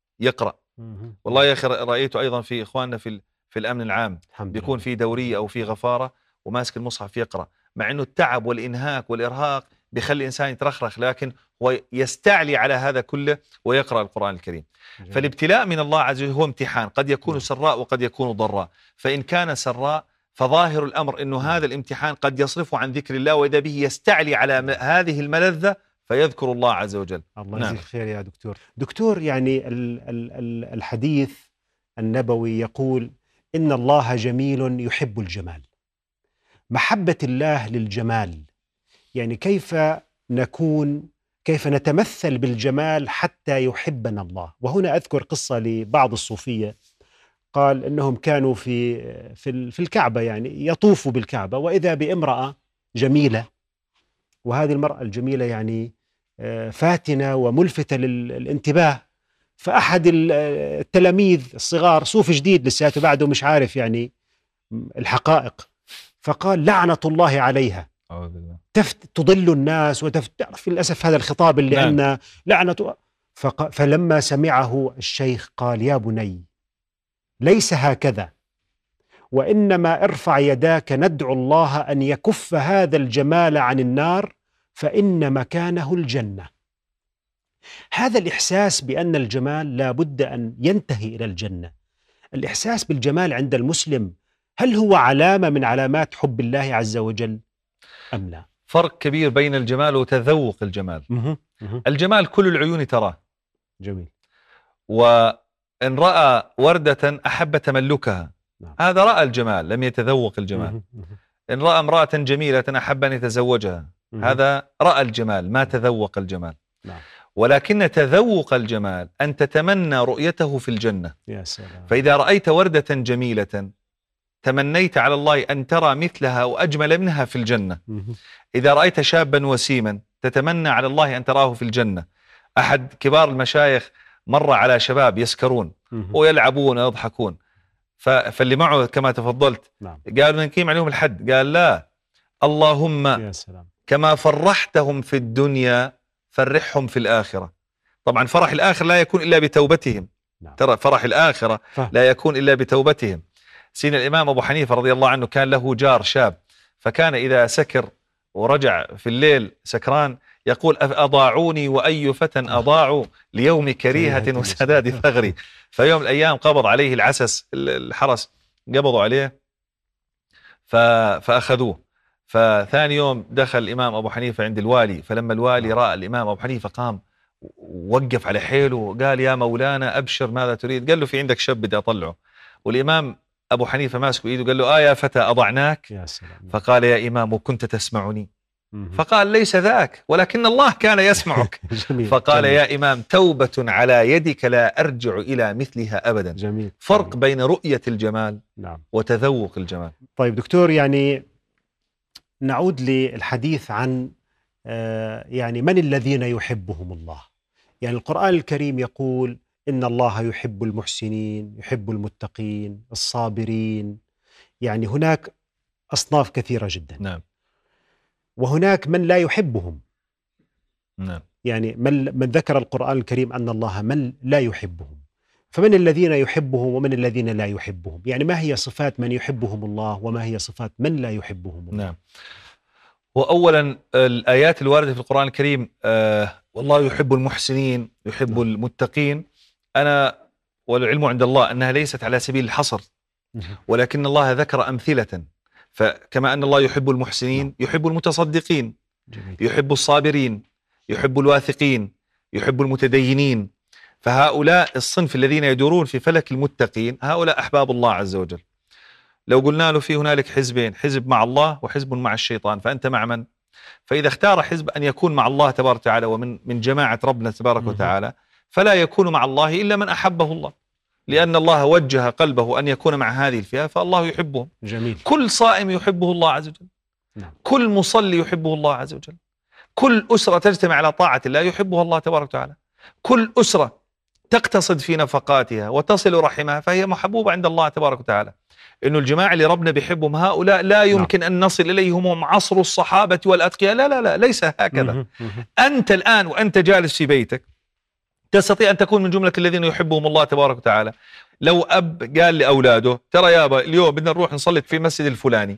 [0.78, 1.15] مهم.
[1.24, 4.80] والله يا أخي رأيته أيضا في إخواننا في في الأمن العام الحمد بيكون.
[4.80, 6.13] في دورية أو في غفارة
[6.45, 11.32] وماسك المصحف يقرأ مع أنه التعب والإنهاك والإرهاق بيخلي الإنسان يترخرخ لكن
[11.64, 14.64] هو يستعلي على هذا كله ويقرأ القرآن الكريم
[15.00, 15.14] جميل.
[15.14, 17.40] فالابتلاء من الله عز وجل هو امتحان قد يكون نعم.
[17.40, 22.92] سراء وقد يكون ضراء فإن كان سراء فظاهر الأمر أنه هذا الامتحان قد يصرفه عن
[22.92, 25.76] ذكر الله وإذا به يستعلي على هذه الملذة
[26.08, 27.70] فيذكر الله عز وجل الله نعم.
[27.70, 31.32] يجزيك خير يا دكتور دكتور يعني ال ال ال الحديث
[32.00, 33.12] النبوي يقول
[33.56, 35.62] إن الله جميل يحب الجمال
[36.72, 38.42] محبة الله للجمال.
[39.16, 39.76] يعني كيف
[40.30, 41.10] نكون
[41.46, 44.54] كيف نتمثل بالجمال حتى يحبنا الله.
[44.62, 46.78] وهنا أذكر قصة لبعض الصوفية.
[47.54, 49.02] قال إنهم كانوا في
[49.36, 52.56] في في الكعبة يعني يطوفوا بالكعبة وإذا بامرأة
[52.96, 53.46] جميلة
[54.46, 55.94] وهذه المرأة الجميلة يعني
[56.40, 59.02] آه، فاتنة وملفتة للانتباه.
[59.58, 64.12] فأحد آه، التلاميذ الصغار صوفي جديد لساته بعده مش عارف يعني
[64.98, 65.71] الحقائق.
[66.22, 67.90] فقال لعنة الله عليها.
[68.74, 71.88] تفت تضل الناس وتعرف للأسف هذا الخطاب اللي نعم.
[71.88, 72.96] عندنا لعنة
[73.34, 73.70] فق...
[73.72, 76.44] فلما سمعه الشيخ قال يا بني
[77.40, 78.32] ليس هكذا
[79.32, 84.36] وإنما ارفع يداك ندعو الله أن يكف هذا الجمال عن النار
[84.74, 86.50] فإن مكانه الجنة.
[87.94, 91.72] هذا الإحساس بأن الجمال لا بد أن ينتهي إلى الجنة.
[92.34, 94.14] الإحساس بالجمال عند المسلم
[94.58, 97.40] هل هو علامة من علامات حب الله عز وجل
[98.14, 101.38] أم لا؟ فرق كبير بين الجمال وتذوق الجمال مه.
[101.62, 101.82] مه.
[101.88, 103.18] الجمال كل العيون تراه
[103.82, 104.08] جميل
[104.88, 108.76] وإن رأى وردة أحب تملكها نعم.
[108.80, 110.82] هذا رأى الجمال لم يتذوق الجمال مه.
[110.94, 111.06] مه.
[111.50, 114.32] إن رأى امرأة جميلة أحب أن يتزوجها مه.
[114.32, 116.54] هذا رأى الجمال ما تذوق الجمال
[116.86, 117.00] نعم.
[117.36, 123.72] ولكن تذوق الجمال أن تتمنى رؤيته في الجنة يا سلام فإذا رأيت وردة جميلة
[124.43, 127.80] تمنيت على الله أن ترى مثلها وأجمل منها في الجنة.
[128.56, 132.06] إذا رأيت شابا وسيما تتمنى على الله أن تراه في الجنة.
[132.58, 133.91] أحد كبار المشايخ
[134.27, 135.71] مر على شباب يسكرون.
[136.13, 137.38] ويلعبون ويضحكون.
[137.97, 139.71] فاللي معه كما تفضلت.
[139.82, 139.99] نعم.
[140.17, 141.32] قالوا نقيم عليهم الحد.
[141.32, 141.89] قال لا.
[142.43, 143.67] اللهم يا سلام.
[143.88, 145.93] كما فرحتهم في الدنيا
[146.30, 147.54] فرحهم في الآخرة.
[148.06, 150.08] طبعا فرح الآخرة لا يكون إلا بتوبتهم.
[150.41, 150.56] نعم.
[150.56, 151.89] ترى فرح الآخرة فهم.
[151.93, 153.23] لا يكون إلا بتوبتهم.
[153.74, 156.38] سين الإمام أبو حنيفة رضي الله عنه كان له جار شاب
[156.80, 157.90] فكان إذا سكر
[158.34, 165.34] ورجع في الليل سكران يقول أضاعوني وأي فتى أضاعوا ليوم كريهة وسداد ثغري.
[165.72, 168.30] فيوم الأيام قبض عليه العسس ال- الحرس
[168.68, 169.40] قبضوا عليه
[170.66, 171.80] فأخذوه.
[172.28, 177.00] فثاني يوم دخل الإمام أبو حنيفة عند الوالي فلما الوالي رأى الإمام أبو حنيفة قام
[177.58, 181.78] ووقف على حيله وقال يا مولانا أبشر ماذا تريد؟ قال له في عندك شاب بدي
[181.78, 182.16] أطلعه.
[182.66, 183.16] والإمام
[183.52, 186.50] أبو حنيفة ماسك إيده قال له آه يا فتى أضعناك؟ يا سلام.
[186.50, 188.30] فقال يا إمام كنت تسمعني.
[188.94, 191.62] فقال ليس ذاك ولكن الله كان يسمعك.
[191.90, 192.56] جميل فقال جميل.
[192.56, 196.32] يا إمام توبة على يدك لا أرجع إلى مثلها أبدا.
[196.32, 197.20] جميل فرق جميل.
[197.20, 198.84] بين رؤية الجمال نعم.
[198.92, 199.92] وتذوق الجمال.
[200.16, 201.24] طيب دكتور يعني
[202.42, 204.12] نعود للحديث عن
[204.66, 207.22] آه، يعني من الذين يحبهم الله؟
[207.82, 209.38] يعني القرآن الكريم يقول
[209.69, 213.97] إن الله يحب المحسنين يحب المتقين الصابرين.
[214.62, 215.34] يعني هناك
[215.93, 216.97] أصناف كثيرة جدا.
[217.00, 217.21] نعم.
[218.38, 219.80] وهناك من لا يحبهم.
[220.97, 221.21] نعم.
[221.43, 225.02] يعني من من ذكر القرآن الكريم أن الله من لا يحبهم.
[225.52, 230.24] فمن الذين يحبهم ومن الذين لا يحبهم؟ يعني ما هي صفات من يحبهم الله وما
[230.24, 231.95] هي صفات من لا يحبهم الله؟ نعم.
[233.15, 238.41] وأولا الآيات الواردة في القرآن الكريم آه والله يحب المحسنين يحب نعم.
[238.41, 239.26] المتقين.
[239.76, 240.18] أنا
[240.68, 242.82] والعلم عند الله أنها ليست على سبيل الحصر.
[243.68, 245.24] ولكن الله ذكر أمثلة
[245.72, 248.76] فكما أن الله يحب المحسنين يحب المتصدقين
[249.42, 250.44] يحب الصابرين
[250.90, 251.92] يحب الواثقين
[252.34, 253.50] يحب المتدينين
[254.00, 258.40] فهؤلاء الصنف الذين يدورون في فلك المتقين هؤلاء أحباب الله عز وجل
[259.28, 263.26] لو قلنا له في هنالك حزبين حزب مع الله وحزب مع الشيطان فأنت مع من؟
[263.86, 267.68] فإذا اختار حزب أن يكون مع الله تبارك وتعالى ومن من جماعة ربنا تبارك.
[267.68, 268.14] وتعالى
[268.52, 270.54] فلا يكون مع الله إلا من أحبه الله.
[271.08, 274.48] لأن الله وجه قلبه أن يكون مع هذه الفئة فالله يحبهم.
[274.64, 274.98] جميل.
[275.04, 276.68] كل صائم يحبه الله عز وجل.
[277.16, 277.32] نعم.
[277.44, 279.16] كل مصلي يحبه الله عز وجل.
[279.76, 282.56] كل أسرة تجتمع على طاعة الله يحبها الله تبارك وتعالى.
[283.02, 283.82] كل أسرة
[284.30, 288.34] تقتصد في نفقاتها وتصل رحمها فهي محبوبة عند الله تبارك وتعالى.
[288.84, 293.76] إنه الجماعة اللي ربنا بيحبهم هؤلاء لا يمكن أن نصل إليهم هم عصر الصحابة والأتقياء.
[293.76, 295.06] لا لا لا ليس هكذا.
[295.60, 297.51] أنت الآن وأنت جالس في بيتك
[298.32, 300.91] تستطيع أن تكون من جملة الذين يحبهم الله تبارك وتعالى.
[301.41, 305.58] لو أب قال لأولاده ترى يابا اليوم بدنا نروح نصلي في المسجد الفلاني.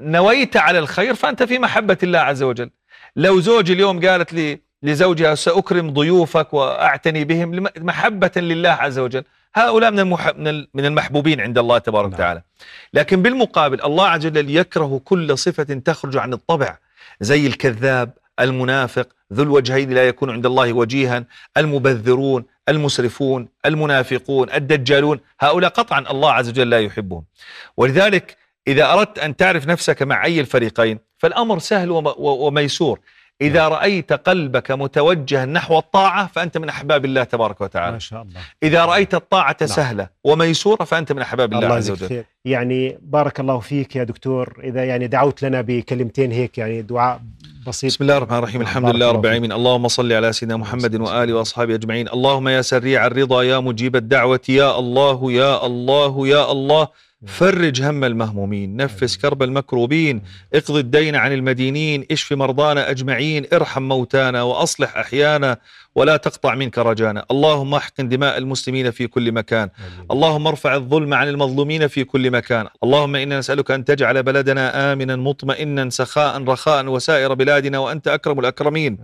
[0.00, 2.70] نويت على الخير فأنت في محبة الله عز وجل.
[3.16, 9.24] لو زوج اليوم قالت لي لزوجها سأكرم ضيوفك وأعتني بهم محبة لله عز وجل.
[9.54, 10.36] هؤلاء من المح...
[10.36, 12.14] من ال- من المحبوبين عند الله تبارك نعم.
[12.14, 12.42] وتعالى.
[12.94, 16.78] لكن بالمقابل الله عز وجل يكره كل صفة تخرج عن الطبع.
[17.20, 21.24] زي الكذاب المنافق ذو الوجهين لا يكون عند الله وجيها
[21.56, 27.24] المبذرون المسرفون المنافقون الدجالون هؤلاء قطعا الله عز وجل لا يحبهم.
[27.76, 28.36] ولذلك
[28.68, 33.00] إذا أردت أن تعرف نفسك مع أي الفريقين فالأمر سهل وميسور.
[33.40, 37.92] إذا رأيت قلبك متوجها نحو الطاعة فأنت من أحباب الله تبارك وتعالى.
[37.92, 38.40] ما شاء الله.
[38.62, 39.70] إذا رأيت الطاعة نعم.
[39.70, 42.08] سهلة وميسورة فأنت من أحباب الله, الله عز وجل.
[42.08, 42.24] خير.
[42.44, 44.60] يعني بارك الله فيك يا دكتور.
[44.64, 47.20] إذا يعني دعوت لنا بكلمتين هيك يعني دعاء
[47.66, 47.90] بسيط.
[47.90, 48.60] بسم الله الرحمن الرحيم.
[48.60, 49.26] الحمد لله رب.
[49.26, 49.52] العالمين.
[49.52, 51.34] اللهم صل على سيدنا محمد وآله.
[51.34, 52.08] وأصحابه أجمعين.
[52.08, 56.88] اللهم يا سريع الرضا يا مجيب الدعوة يا الله يا الله يا الله.
[57.26, 60.22] فرج هم المهمومين نفس كرب المكروبين
[60.54, 65.56] اقض الدين عن المدينين اشف مرضانا أجمعين ارحم موتانا وأصلح أحيانا.
[65.94, 67.24] ولا تقطع منك رجانا.
[67.30, 69.68] اللهم احقن دماء المسلمين في كل مكان.
[70.10, 72.66] اللهم ارفع الظلم عن المظلومين في كل مكان.
[72.84, 78.98] اللهم إنا نسألك أن تجعل بلدنا آمنا مطمئنا سخاء رخاء وسائر بلادنا وأنت أكرم الأكرمين.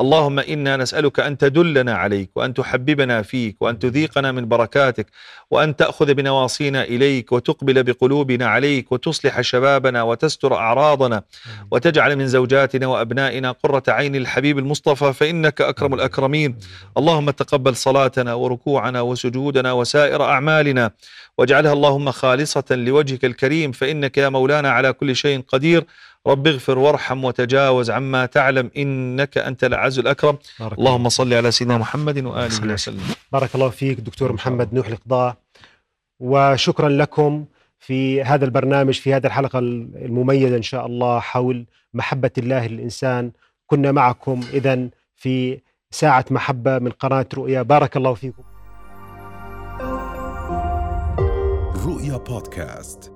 [0.00, 5.06] اللهم إنا نسألك أن تدلنا عليك وأن تحببنا فيك وأن تذيقنا من بركاتك
[5.50, 11.22] وأن تأخذ بنواصينا إليك وتقبل بقلوبنا عليك وتصلح شبابنا وتستر أعراضنا
[11.70, 16.35] وتجعل من زوجاتنا وأبنائنا قرة عين الحبيب المصطفى فإنك أكرم الأكرمين.
[16.98, 20.90] اللهم تقبل صلاتنا وركوعنا وسجودنا وسائر أعمالنا.
[21.38, 25.84] واجعلها اللهم خالصة لوجهك الكريم فإنك يا مولانا على كل شيء قدير.
[26.26, 30.38] رب اغفر وارحم وتجاوز عما تعلم إنك أنت الأعز الأكرم.
[30.60, 32.16] بارك اللهم صل على سيدنا محمد
[32.62, 33.04] الله وسلم.
[33.32, 35.36] بارك الله فيك دكتور محمد نوح القضاء.
[36.20, 37.44] وشكرا لكم
[37.78, 43.24] في هذا البرنامج في هذه الحلقة المميزة إن شاء الله حول محبة الله للإنسان.
[43.66, 45.60] كنا معكم إذا في
[45.90, 47.62] ساعة محبة من قناة رؤيا.
[47.62, 48.42] بارك الله فيكم.
[51.86, 53.15] رؤيا بودكاست.